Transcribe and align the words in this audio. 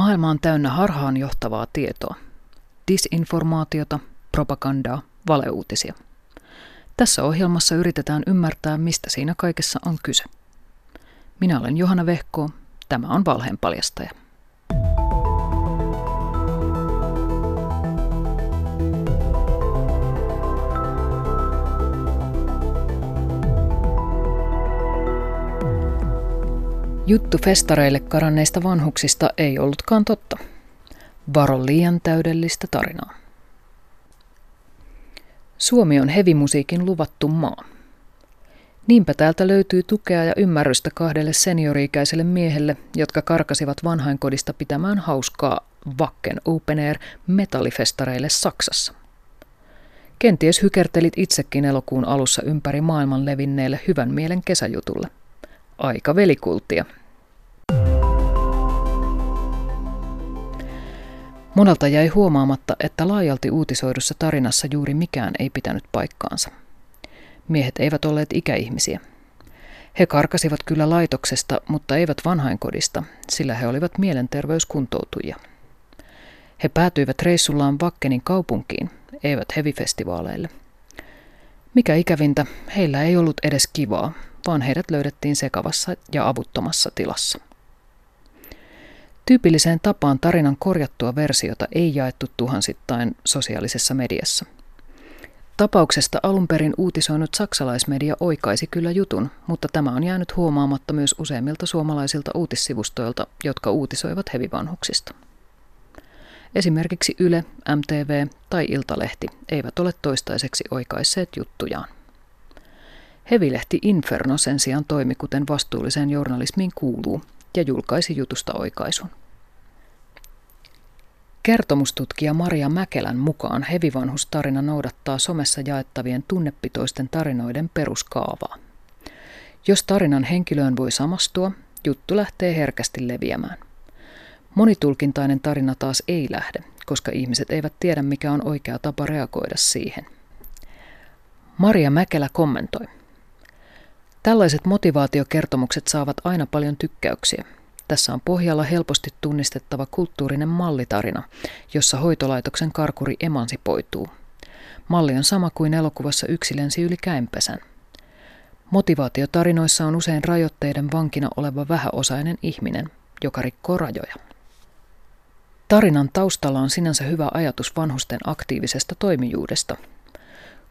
Maailma 0.00 0.30
on 0.30 0.40
täynnä 0.40 0.70
harhaan 0.70 1.16
johtavaa 1.16 1.66
tietoa. 1.72 2.14
Disinformaatiota, 2.88 3.98
propagandaa, 4.32 5.02
valeuutisia. 5.28 5.94
Tässä 6.96 7.24
ohjelmassa 7.24 7.74
yritetään 7.74 8.22
ymmärtää, 8.26 8.78
mistä 8.78 9.10
siinä 9.10 9.34
kaikessa 9.36 9.80
on 9.86 9.96
kyse. 10.02 10.24
Minä 11.40 11.60
olen 11.60 11.76
Johanna 11.76 12.06
Vehko, 12.06 12.50
tämä 12.88 13.08
on 13.08 13.24
Valheen 13.24 13.58
paljastaja. 13.58 14.10
Juttu 27.10 27.38
festareille 27.44 28.00
karanneista 28.00 28.62
vanhuksista 28.62 29.30
ei 29.38 29.58
ollutkaan 29.58 30.04
totta. 30.04 30.36
Varo 31.34 31.66
liian 31.66 32.00
täydellistä 32.02 32.66
tarinaa. 32.70 33.14
Suomi 35.58 36.00
on 36.00 36.08
hevimusiikin 36.08 36.86
luvattu 36.86 37.28
maa. 37.28 37.64
Niinpä 38.86 39.14
täältä 39.14 39.46
löytyy 39.48 39.82
tukea 39.82 40.24
ja 40.24 40.32
ymmärrystä 40.36 40.90
kahdelle 40.94 41.32
seniori-ikäiselle 41.32 42.24
miehelle, 42.24 42.76
jotka 42.96 43.22
karkasivat 43.22 43.84
vanhainkodista 43.84 44.54
pitämään 44.54 44.98
hauskaa 44.98 45.60
Vakken 45.98 46.40
Open 46.44 46.78
Air 46.78 46.98
metallifestareille 47.26 48.28
Saksassa. 48.28 48.94
Kenties 50.18 50.62
hykertelit 50.62 51.14
itsekin 51.16 51.64
elokuun 51.64 52.04
alussa 52.04 52.42
ympäri 52.42 52.80
maailman 52.80 53.26
levinneelle 53.26 53.80
hyvän 53.88 54.10
mielen 54.10 54.42
kesäjutulle. 54.44 55.08
Aika 55.78 56.16
velikulttia. 56.16 56.84
Monelta 61.54 61.88
jäi 61.88 62.08
huomaamatta, 62.08 62.76
että 62.80 63.08
laajalti 63.08 63.50
uutisoidussa 63.50 64.14
tarinassa 64.18 64.68
juuri 64.70 64.94
mikään 64.94 65.32
ei 65.38 65.50
pitänyt 65.50 65.84
paikkaansa. 65.92 66.50
Miehet 67.48 67.74
eivät 67.78 68.04
olleet 68.04 68.28
ikäihmisiä. 68.34 69.00
He 69.98 70.06
karkasivat 70.06 70.60
kyllä 70.64 70.90
laitoksesta, 70.90 71.60
mutta 71.68 71.96
eivät 71.96 72.18
vanhainkodista, 72.24 73.02
sillä 73.30 73.54
he 73.54 73.66
olivat 73.66 73.98
mielenterveyskuntoutujia. 73.98 75.36
He 76.62 76.68
päätyivät 76.68 77.22
reissullaan 77.22 77.80
Vakkenin 77.80 78.20
kaupunkiin, 78.24 78.90
eivät 79.22 79.56
hevifestivaaleille. 79.56 80.48
Mikä 81.74 81.94
ikävintä, 81.94 82.46
heillä 82.76 83.02
ei 83.02 83.16
ollut 83.16 83.36
edes 83.42 83.68
kivaa, 83.72 84.12
vaan 84.46 84.62
heidät 84.62 84.90
löydettiin 84.90 85.36
sekavassa 85.36 85.96
ja 86.12 86.28
avuttomassa 86.28 86.90
tilassa. 86.94 87.49
Tyypilliseen 89.26 89.80
tapaan 89.82 90.18
tarinan 90.18 90.56
korjattua 90.58 91.14
versiota 91.14 91.68
ei 91.72 91.94
jaettu 91.94 92.26
tuhansittain 92.36 93.16
sosiaalisessa 93.24 93.94
mediassa. 93.94 94.44
Tapauksesta 95.56 96.20
alun 96.22 96.48
perin 96.48 96.74
uutisoinut 96.76 97.34
saksalaismedia 97.34 98.16
oikaisi 98.20 98.66
kyllä 98.66 98.90
jutun, 98.90 99.30
mutta 99.46 99.68
tämä 99.72 99.90
on 99.90 100.04
jäänyt 100.04 100.36
huomaamatta 100.36 100.92
myös 100.92 101.14
useimmilta 101.18 101.66
suomalaisilta 101.66 102.30
uutissivustoilta, 102.34 103.26
jotka 103.44 103.70
uutisoivat 103.70 104.32
hevivanhuksista. 104.32 105.14
Esimerkiksi 106.54 107.16
Yle, 107.18 107.44
MTV 107.76 108.26
tai 108.50 108.66
Iltalehti 108.68 109.26
eivät 109.48 109.78
ole 109.78 109.92
toistaiseksi 110.02 110.64
oikaisseet 110.70 111.28
juttujaan. 111.36 111.88
Hevilehti 113.30 113.78
Inferno 113.82 114.38
sen 114.38 114.60
sijaan 114.60 114.84
toimi 114.84 115.14
kuten 115.14 115.44
vastuulliseen 115.48 116.10
journalismiin 116.10 116.70
kuuluu 116.74 117.22
ja 117.56 117.62
julkaisi 117.62 118.16
jutusta 118.16 118.52
oikaisun. 118.54 119.10
Kertomustutkija 121.42 122.34
Maria 122.34 122.68
Mäkelän 122.68 123.16
mukaan 123.16 123.62
hevivanhustarina 123.62 124.62
noudattaa 124.62 125.18
somessa 125.18 125.60
jaettavien 125.66 126.24
tunnepitoisten 126.28 127.08
tarinoiden 127.08 127.70
peruskaavaa. 127.74 128.56
Jos 129.66 129.82
tarinan 129.82 130.24
henkilöön 130.24 130.76
voi 130.76 130.90
samastua, 130.90 131.52
juttu 131.84 132.16
lähtee 132.16 132.56
herkästi 132.56 133.08
leviämään. 133.08 133.58
Monitulkintainen 134.54 135.40
tarina 135.40 135.74
taas 135.78 136.02
ei 136.08 136.26
lähde, 136.30 136.64
koska 136.86 137.10
ihmiset 137.14 137.50
eivät 137.50 137.72
tiedä 137.80 138.02
mikä 138.02 138.32
on 138.32 138.48
oikea 138.48 138.78
tapa 138.78 139.06
reagoida 139.06 139.56
siihen. 139.56 140.06
Maria 141.58 141.90
Mäkelä 141.90 142.28
kommentoi. 142.32 142.86
Tällaiset 144.22 144.66
motivaatiokertomukset 144.66 145.88
saavat 145.88 146.16
aina 146.24 146.46
paljon 146.46 146.76
tykkäyksiä, 146.76 147.44
tässä 147.88 148.14
on 148.14 148.20
pohjalla 148.24 148.62
helposti 148.62 149.10
tunnistettava 149.20 149.86
kulttuurinen 149.86 150.48
mallitarina, 150.48 151.22
jossa 151.74 151.98
hoitolaitoksen 151.98 152.72
karkuri 152.72 153.16
emansipoituu. 153.20 154.08
Malli 154.88 155.16
on 155.16 155.24
sama 155.24 155.50
kuin 155.54 155.74
elokuvassa 155.74 156.26
Yksi 156.26 156.56
lensi 156.56 156.82
yli 156.82 156.96
käempesän. 156.96 157.58
Motivaatiotarinoissa 158.70 159.86
on 159.86 159.96
usein 159.96 160.24
rajoitteiden 160.24 160.92
vankina 160.92 161.28
oleva 161.36 161.68
vähäosainen 161.68 162.38
ihminen, 162.42 162.90
joka 163.24 163.42
rikkoo 163.42 163.76
rajoja. 163.76 164.14
Tarinan 165.68 166.10
taustalla 166.12 166.60
on 166.60 166.70
sinänsä 166.70 167.04
hyvä 167.04 167.28
ajatus 167.34 167.76
vanhusten 167.76 168.18
aktiivisesta 168.24 168.94
toimijuudesta. 168.98 169.76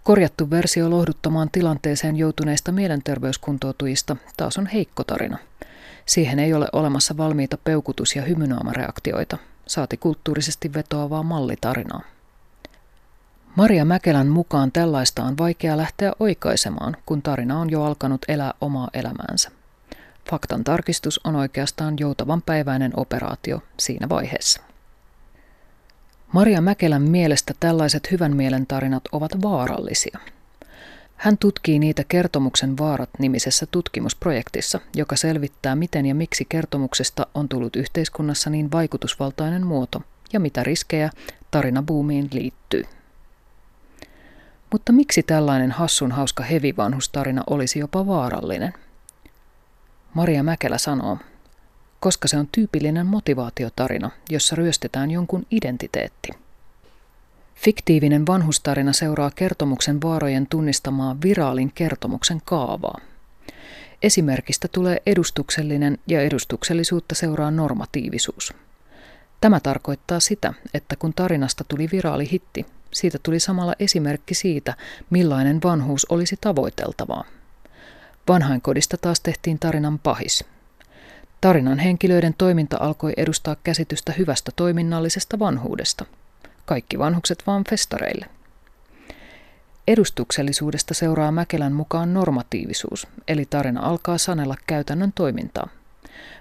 Korjattu 0.09 0.49
versio 0.49 0.89
lohduttamaan 0.89 1.49
tilanteeseen 1.51 2.15
joutuneista 2.17 2.71
mielenterveyskuntoutujista 2.71 4.15
taas 4.37 4.57
on 4.57 4.67
heikko 4.67 5.03
tarina– 5.03 5.37
Siihen 6.09 6.39
ei 6.39 6.53
ole 6.53 6.67
olemassa 6.73 7.17
valmiita 7.17 7.57
peukutus- 7.57 8.15
ja 8.15 8.21
hymynaamareaktioita, 8.21 9.37
saati 9.67 9.97
kulttuurisesti 9.97 10.73
vetoavaa 10.73 11.23
mallitarinaa. 11.23 12.01
Maria 13.55 13.85
Mäkelän 13.85 14.27
mukaan 14.27 14.71
tällaista 14.71 15.23
on 15.23 15.37
vaikea 15.37 15.77
lähteä 15.77 16.11
oikaisemaan, 16.19 16.97
kun 17.05 17.21
tarina 17.21 17.59
on 17.59 17.69
jo 17.69 17.83
alkanut 17.83 18.21
elää 18.27 18.53
omaa 18.61 18.89
elämäänsä. 18.93 19.51
Faktan 20.29 20.63
tarkistus 20.63 21.19
on 21.23 21.35
oikeastaan 21.35 21.95
joutavan 21.99 22.41
päiväinen 22.41 22.91
operaatio 22.95 23.63
siinä 23.79 24.09
vaiheessa. 24.09 24.68
Maria 26.31 26.61
Mäkelän 26.61 27.01
mielestä 27.01 27.53
tällaiset 27.59 28.11
hyvän 28.11 28.35
mielen 28.35 28.67
tarinat 28.67 29.03
ovat 29.11 29.41
vaarallisia– 29.41 30.19
hän 31.19 31.37
tutkii 31.37 31.79
niitä 31.79 32.03
kertomuksen 32.07 32.77
vaarat 32.77 33.09
nimisessä 33.19 33.65
tutkimusprojektissa, 33.65 34.79
joka 34.95 35.15
selvittää, 35.15 35.75
miten 35.75 36.05
ja 36.05 36.15
miksi 36.15 36.45
kertomuksesta 36.49 37.27
on 37.33 37.49
tullut 37.49 37.75
yhteiskunnassa 37.75 38.49
niin 38.49 38.71
vaikutusvaltainen 38.71 39.67
muoto 39.67 40.01
ja 40.33 40.39
mitä 40.39 40.63
riskejä 40.63 41.09
tarinabuumiin 41.51 42.29
liittyy. 42.33 42.83
Mutta 44.71 44.91
miksi 44.91 45.23
tällainen 45.23 45.71
hassun 45.71 46.11
hauska 46.11 46.43
hevivanhustarina 46.43 47.43
olisi 47.49 47.79
jopa 47.79 48.07
vaarallinen? 48.07 48.73
Maria 50.13 50.43
Mäkelä 50.43 50.77
sanoo, 50.77 51.17
koska 51.99 52.27
se 52.27 52.37
on 52.37 52.47
tyypillinen 52.51 53.05
motivaatiotarina, 53.05 54.11
jossa 54.29 54.55
ryöstetään 54.55 55.11
jonkun 55.11 55.45
identiteetti– 55.51 56.29
Fiktiivinen 57.59 58.27
vanhustarina 58.27 58.93
seuraa 58.93 59.31
kertomuksen 59.35 60.01
vaarojen 60.01 60.47
tunnistamaa 60.47 61.17
viraalin 61.23 61.71
kertomuksen 61.75 62.41
kaavaa. 62.45 62.99
Esimerkistä 64.01 64.67
tulee 64.67 65.01
edustuksellinen 65.05 65.97
ja 66.07 66.21
edustuksellisuutta 66.21 67.15
seuraa 67.15 67.51
normatiivisuus. 67.51 68.53
Tämä 69.41 69.59
tarkoittaa 69.59 70.19
sitä, 70.19 70.53
että 70.73 70.95
kun 70.95 71.13
tarinasta 71.13 71.63
tuli 71.63 71.89
viraali 71.91 72.31
hitti, 72.31 72.65
siitä 72.91 73.19
tuli 73.23 73.39
samalla 73.39 73.73
esimerkki 73.79 74.33
siitä, 74.33 74.73
millainen 75.09 75.59
vanhuus 75.63 76.05
olisi 76.05 76.37
tavoiteltavaa. 76.41 77.23
Vanhainkodista 78.27 78.97
taas 78.97 79.19
tehtiin 79.19 79.59
tarinan 79.59 79.99
pahis. 79.99 80.45
Tarinan 81.41 81.79
henkilöiden 81.79 82.33
toiminta 82.37 82.77
alkoi 82.79 83.13
edustaa 83.17 83.55
käsitystä 83.63 84.13
hyvästä 84.17 84.51
toiminnallisesta 84.55 85.39
vanhuudesta– 85.39 86.05
kaikki 86.69 86.99
vanhukset 86.99 87.43
vaan 87.47 87.63
festareille. 87.69 88.25
Edustuksellisuudesta 89.87 90.93
seuraa 90.93 91.31
Mäkelän 91.31 91.73
mukaan 91.73 92.13
normatiivisuus, 92.13 93.07
eli 93.27 93.45
tarina 93.45 93.81
alkaa 93.81 94.17
sanella 94.17 94.55
käytännön 94.67 95.11
toimintaa. 95.15 95.69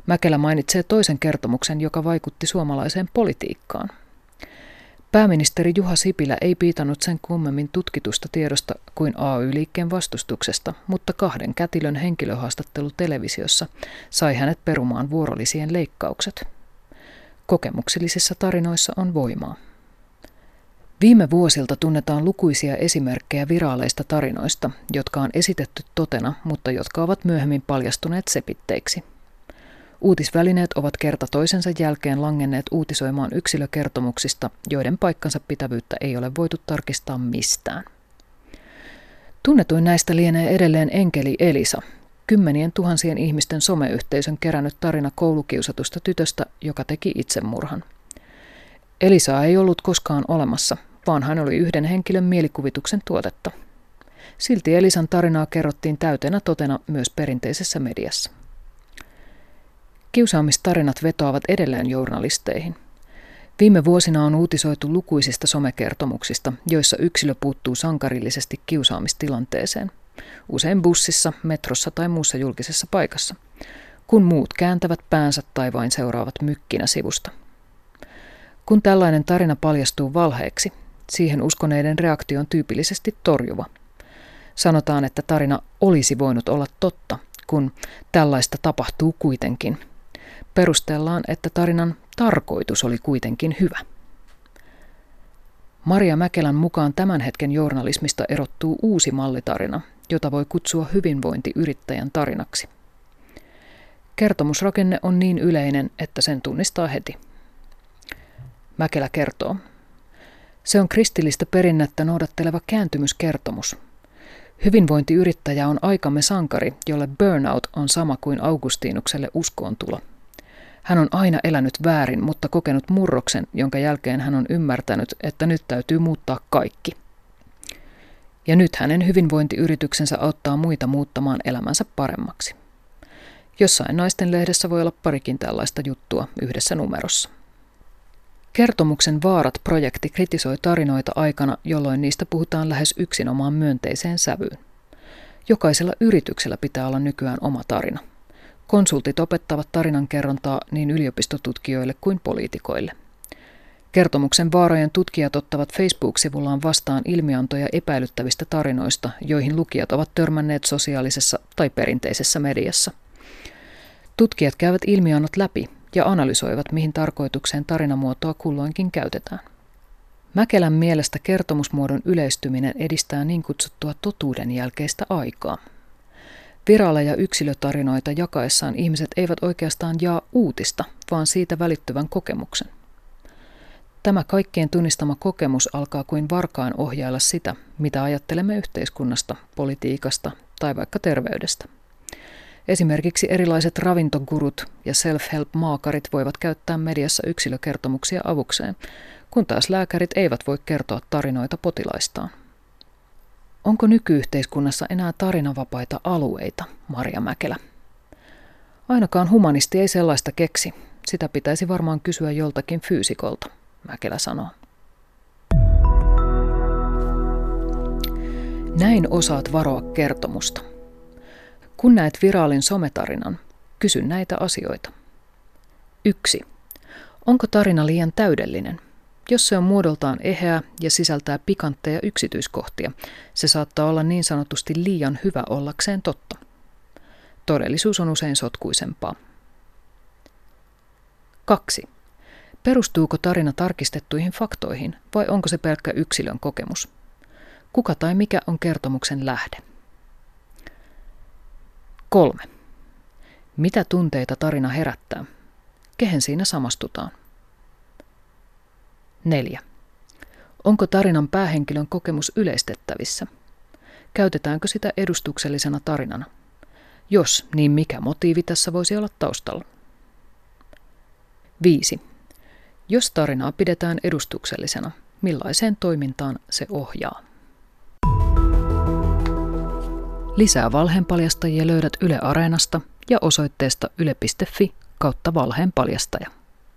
Mäkelä 0.06 0.38
mainitsee 0.38 0.82
toisen 0.82 1.18
kertomuksen, 1.18 1.80
joka 1.80 2.04
vaikutti 2.04 2.46
suomalaiseen 2.46 3.08
politiikkaan. 3.14 3.88
Pääministeri 5.12 5.72
Juha 5.76 5.96
Sipilä 5.96 6.36
ei 6.40 6.54
piitannut 6.54 7.02
sen 7.02 7.18
kummemmin 7.22 7.68
tutkitusta 7.72 8.28
tiedosta 8.32 8.74
kuin 8.94 9.14
AY-liikkeen 9.16 9.90
vastustuksesta, 9.90 10.74
mutta 10.86 11.12
kahden 11.12 11.54
kätilön 11.54 11.96
henkilöhaastattelu 11.96 12.90
televisiossa 12.96 13.66
sai 14.10 14.34
hänet 14.34 14.58
perumaan 14.64 15.10
vuorolisien 15.10 15.72
leikkaukset. 15.72 16.48
Kokemuksellisissa 17.46 18.34
tarinoissa 18.38 18.92
on 18.96 19.14
voimaa. 19.14 19.54
Viime 21.00 21.30
vuosilta 21.30 21.76
tunnetaan 21.76 22.24
lukuisia 22.24 22.76
esimerkkejä 22.76 23.48
viraaleista 23.48 24.04
tarinoista, 24.04 24.70
jotka 24.92 25.20
on 25.20 25.30
esitetty 25.34 25.82
totena, 25.94 26.34
mutta 26.44 26.70
jotka 26.70 27.02
ovat 27.02 27.24
myöhemmin 27.24 27.62
paljastuneet 27.66 28.28
sepitteiksi. 28.28 29.04
Uutisvälineet 30.00 30.72
ovat 30.72 30.96
kerta 30.96 31.26
toisensa 31.30 31.70
jälkeen 31.78 32.22
langenneet 32.22 32.66
uutisoimaan 32.70 33.30
yksilökertomuksista, 33.34 34.50
joiden 34.70 34.98
paikkansa 34.98 35.40
pitävyyttä 35.48 35.96
ei 36.00 36.16
ole 36.16 36.32
voitu 36.38 36.56
tarkistaa 36.66 37.18
mistään. 37.18 37.84
Tunnetuin 39.42 39.84
näistä 39.84 40.16
lienee 40.16 40.54
edelleen 40.54 40.90
enkeli 40.92 41.36
Elisa, 41.38 41.82
kymmenien 42.26 42.72
tuhansien 42.72 43.18
ihmisten 43.18 43.60
someyhteisön 43.60 44.38
kerännyt 44.40 44.76
tarina 44.80 45.10
koulukiusatusta 45.14 46.00
tytöstä, 46.00 46.46
joka 46.60 46.84
teki 46.84 47.12
itsemurhan. 47.14 47.84
Elisa 49.00 49.44
ei 49.44 49.56
ollut 49.56 49.82
koskaan 49.82 50.24
olemassa, 50.28 50.76
vaan 51.06 51.22
hän 51.22 51.38
oli 51.38 51.56
yhden 51.56 51.84
henkilön 51.84 52.24
mielikuvituksen 52.24 53.00
tuotetta. 53.04 53.50
Silti 54.38 54.74
Elisan 54.74 55.08
tarinaa 55.08 55.46
kerrottiin 55.46 55.98
täytenä 55.98 56.40
totena 56.40 56.78
myös 56.86 57.10
perinteisessä 57.10 57.78
mediassa. 57.80 58.30
Kiusaamistarinat 60.12 61.02
vetoavat 61.02 61.42
edelleen 61.48 61.90
journalisteihin. 61.90 62.74
Viime 63.60 63.84
vuosina 63.84 64.24
on 64.24 64.34
uutisoitu 64.34 64.92
lukuisista 64.92 65.46
somekertomuksista, 65.46 66.52
joissa 66.66 66.96
yksilö 66.96 67.34
puuttuu 67.40 67.74
sankarillisesti 67.74 68.60
kiusaamistilanteeseen, 68.66 69.90
usein 70.48 70.82
bussissa, 70.82 71.32
metrossa 71.42 71.90
tai 71.90 72.08
muussa 72.08 72.36
julkisessa 72.36 72.86
paikassa, 72.90 73.34
kun 74.06 74.22
muut 74.22 74.52
kääntävät 74.52 75.00
päänsä 75.10 75.42
tai 75.54 75.72
vain 75.72 75.90
seuraavat 75.90 76.34
mykkinä 76.42 76.86
sivusta. 76.86 77.30
Kun 78.66 78.82
tällainen 78.82 79.24
tarina 79.24 79.56
paljastuu 79.56 80.14
valheeksi, 80.14 80.72
siihen 81.10 81.42
uskoneiden 81.42 81.98
reaktio 81.98 82.40
on 82.40 82.46
tyypillisesti 82.46 83.14
torjuva. 83.24 83.64
Sanotaan, 84.54 85.04
että 85.04 85.22
tarina 85.26 85.62
olisi 85.80 86.18
voinut 86.18 86.48
olla 86.48 86.66
totta, 86.80 87.18
kun 87.46 87.72
tällaista 88.12 88.58
tapahtuu 88.62 89.14
kuitenkin– 89.18 89.78
perustellaan, 90.58 91.22
että 91.28 91.50
tarinan 91.54 91.96
tarkoitus 92.16 92.84
oli 92.84 92.98
kuitenkin 92.98 93.56
hyvä. 93.60 93.78
Maria 95.84 96.16
Mäkelän 96.16 96.54
mukaan 96.54 96.92
tämän 96.94 97.20
hetken 97.20 97.52
journalismista 97.52 98.24
erottuu 98.28 98.78
uusi 98.82 99.10
mallitarina, 99.10 99.80
jota 100.10 100.30
voi 100.30 100.44
kutsua 100.48 100.86
hyvinvointiyrittäjän 100.94 102.10
tarinaksi. 102.12 102.68
Kertomusrakenne 104.16 104.98
on 105.02 105.18
niin 105.18 105.38
yleinen, 105.38 105.90
että 105.98 106.20
sen 106.20 106.42
tunnistaa 106.42 106.86
heti. 106.86 107.16
Mäkelä 108.78 109.08
kertoo. 109.12 109.56
Se 110.64 110.80
on 110.80 110.88
kristillistä 110.88 111.46
perinnettä 111.46 112.04
noudatteleva 112.04 112.60
kääntymyskertomus. 112.66 113.76
Hyvinvointiyrittäjä 114.64 115.68
on 115.68 115.78
aikamme 115.82 116.22
sankari, 116.22 116.74
jolle 116.88 117.08
burnout 117.18 117.66
on 117.76 117.88
sama 117.88 118.16
kuin 118.20 118.42
Augustinukselle 118.42 119.28
uskoontulo. 119.34 120.00
Hän 120.88 120.98
on 120.98 121.08
aina 121.12 121.38
elänyt 121.44 121.74
väärin, 121.84 122.24
mutta 122.24 122.48
kokenut 122.48 122.90
murroksen, 122.90 123.46
jonka 123.54 123.78
jälkeen 123.78 124.20
hän 124.20 124.34
on 124.34 124.46
ymmärtänyt, 124.48 125.14
että 125.22 125.46
nyt 125.46 125.64
täytyy 125.68 125.98
muuttaa 125.98 126.40
kaikki. 126.50 126.92
Ja 128.46 128.56
nyt 128.56 128.76
hänen 128.76 129.06
hyvinvointiyrityksensä 129.06 130.18
auttaa 130.20 130.56
muita 130.56 130.86
muuttamaan 130.86 131.40
elämänsä 131.44 131.84
paremmaksi. 131.96 132.54
Jossain 133.60 133.96
naisten 133.96 134.30
lehdessä 134.30 134.70
voi 134.70 134.80
olla 134.80 134.92
parikin 135.02 135.38
tällaista 135.38 135.82
juttua 135.86 136.28
yhdessä 136.42 136.74
numerossa. 136.74 137.28
Kertomuksen 138.52 139.22
Vaarat-projekti 139.22 140.08
kritisoi 140.08 140.56
tarinoita 140.62 141.12
aikana, 141.14 141.56
jolloin 141.64 142.00
niistä 142.00 142.26
puhutaan 142.26 142.68
lähes 142.68 142.94
yksinomaan 142.96 143.52
myönteiseen 143.52 144.18
sävyyn. 144.18 144.58
Jokaisella 145.48 145.92
yrityksellä 146.00 146.56
pitää 146.56 146.86
olla 146.86 146.98
nykyään 146.98 147.38
oma 147.40 147.62
tarina– 147.68 148.00
Konsultit 148.68 149.20
opettavat 149.20 149.68
tarinankerrontaa 149.72 150.60
niin 150.70 150.90
yliopistotutkijoille 150.90 151.94
kuin 152.00 152.20
poliitikoille. 152.24 152.92
Kertomuksen 153.92 154.52
vaarojen 154.52 154.90
tutkijat 154.90 155.36
ottavat 155.36 155.72
Facebook-sivullaan 155.72 156.62
vastaan 156.62 157.02
ilmiantoja 157.04 157.68
epäilyttävistä 157.72 158.44
tarinoista, 158.50 159.10
joihin 159.20 159.56
lukijat 159.56 159.92
ovat 159.92 160.10
törmänneet 160.14 160.64
sosiaalisessa 160.64 161.38
tai 161.56 161.70
perinteisessä 161.70 162.38
mediassa. 162.38 162.90
Tutkijat 164.16 164.54
käyvät 164.56 164.82
ilmiannot 164.86 165.36
läpi 165.36 165.68
ja 165.94 166.04
analysoivat, 166.06 166.72
mihin 166.72 166.92
tarkoitukseen 166.92 167.64
tarinamuotoa 167.64 168.34
kulloinkin 168.34 168.90
käytetään. 168.90 169.40
Mäkelän 170.34 170.72
mielestä 170.72 171.18
kertomusmuodon 171.22 172.00
yleistyminen 172.04 172.74
edistää 172.78 173.24
niin 173.24 173.42
kutsuttua 173.42 173.94
totuuden 174.02 174.50
jälkeistä 174.50 175.06
aikaa– 175.08 175.58
Viraaleja 176.68 177.14
yksilötarinoita 177.16 178.10
jakaessaan 178.16 178.74
ihmiset 178.74 179.08
eivät 179.16 179.38
oikeastaan 179.42 179.96
jaa 180.00 180.22
uutista, 180.32 180.84
vaan 181.10 181.26
siitä 181.26 181.58
välittyvän 181.58 182.08
kokemuksen. 182.08 182.68
Tämä 184.02 184.24
kaikkien 184.24 184.68
tunnistama 184.68 185.16
kokemus 185.18 185.68
alkaa 185.72 186.04
kuin 186.04 186.30
varkaan 186.30 186.74
ohjailla 186.76 187.18
sitä, 187.18 187.54
mitä 187.78 188.02
ajattelemme 188.02 188.56
yhteiskunnasta, 188.56 189.36
politiikasta 189.56 190.30
tai 190.60 190.76
vaikka 190.76 190.98
terveydestä. 190.98 191.64
Esimerkiksi 192.68 193.26
erilaiset 193.30 193.78
ravintogurut 193.78 194.66
ja 194.84 194.94
self-help-maakarit 194.94 196.08
voivat 196.12 196.38
käyttää 196.38 196.78
mediassa 196.78 197.22
yksilökertomuksia 197.26 198.20
avukseen, 198.24 198.76
kun 199.30 199.46
taas 199.46 199.70
lääkärit 199.70 200.10
eivät 200.16 200.40
voi 200.46 200.58
kertoa 200.66 201.00
tarinoita 201.10 201.56
potilaistaan. 201.56 202.30
Onko 203.68 203.86
nykyyhteiskunnassa 203.86 204.86
enää 204.90 205.12
tarinavapaita 205.18 206.00
alueita, 206.04 206.64
Maria 206.88 207.20
Mäkelä? 207.20 207.56
Ainakaan 208.88 209.30
humanisti 209.30 209.80
ei 209.80 209.88
sellaista 209.88 210.32
keksi. 210.32 210.74
Sitä 211.06 211.28
pitäisi 211.28 211.68
varmaan 211.68 212.00
kysyä 212.00 212.30
joltakin 212.30 212.80
fyysikolta, 212.80 213.46
Mäkelä 213.88 214.18
sanoo. 214.18 214.46
Näin 218.78 219.06
osaat 219.10 219.52
varoa 219.52 219.82
kertomusta. 219.82 220.60
Kun 221.76 221.94
näet 221.94 222.18
viraalin 222.22 222.62
sometarinan, 222.62 223.38
kysy 223.78 224.02
näitä 224.02 224.36
asioita. 224.40 224.92
1. 226.04 226.40
Onko 227.26 227.46
tarina 227.46 227.86
liian 227.86 228.12
täydellinen? 228.16 228.80
Jos 229.30 229.48
se 229.48 229.58
on 229.58 229.64
muodoltaan 229.64 230.18
eheä 230.20 230.62
ja 230.80 230.90
sisältää 230.90 231.38
pikantteja 231.38 232.00
yksityiskohtia, 232.02 232.92
se 233.34 233.48
saattaa 233.48 233.86
olla 233.86 234.02
niin 234.02 234.24
sanotusti 234.24 234.74
liian 234.76 235.18
hyvä 235.24 235.42
ollakseen 235.48 236.02
totta. 236.02 236.36
Todellisuus 237.46 238.00
on 238.00 238.08
usein 238.08 238.36
sotkuisempaa. 238.36 239.14
2. 241.44 241.88
Perustuuko 242.62 243.18
tarina 243.18 243.52
tarkistettuihin 243.52 244.32
faktoihin 244.32 244.96
vai 245.14 245.26
onko 245.28 245.48
se 245.48 245.58
pelkkä 245.58 245.90
yksilön 245.90 246.40
kokemus? 246.40 246.88
Kuka 247.72 247.94
tai 247.94 248.14
mikä 248.14 248.40
on 248.46 248.58
kertomuksen 248.58 249.26
lähde? 249.26 249.56
3. 252.08 252.42
Mitä 253.56 253.84
tunteita 253.84 254.36
tarina 254.36 254.68
herättää? 254.68 255.24
Kehen 255.98 256.22
siinä 256.22 256.44
samastutaan? 256.44 257.10
4. 259.24 259.60
Onko 260.64 260.86
tarinan 260.86 261.28
päähenkilön 261.28 261.86
kokemus 261.86 262.32
yleistettävissä? 262.36 263.26
Käytetäänkö 264.14 264.68
sitä 264.68 264.92
edustuksellisena 264.96 265.80
tarinana? 265.84 266.24
Jos, 267.10 267.46
niin 267.54 267.70
mikä 267.70 268.00
motiivi 268.00 268.42
tässä 268.42 268.72
voisi 268.72 268.96
olla 268.96 269.08
taustalla? 269.18 269.64
5. 271.62 272.00
Jos 272.88 273.10
tarinaa 273.10 273.52
pidetään 273.52 273.98
edustuksellisena, 274.02 274.90
millaiseen 275.22 275.76
toimintaan 275.80 276.38
se 276.50 276.66
ohjaa? 276.70 277.22
Lisää 280.36 280.72
valheenpaljastajia 280.72 281.66
löydät 281.66 281.92
Yle 282.00 282.18
Areenasta 282.18 282.80
ja 283.10 283.18
osoitteesta 283.20 283.90
yle.fi 283.98 284.74
kautta 284.98 285.34
valheenpaljastaja. 285.34 286.37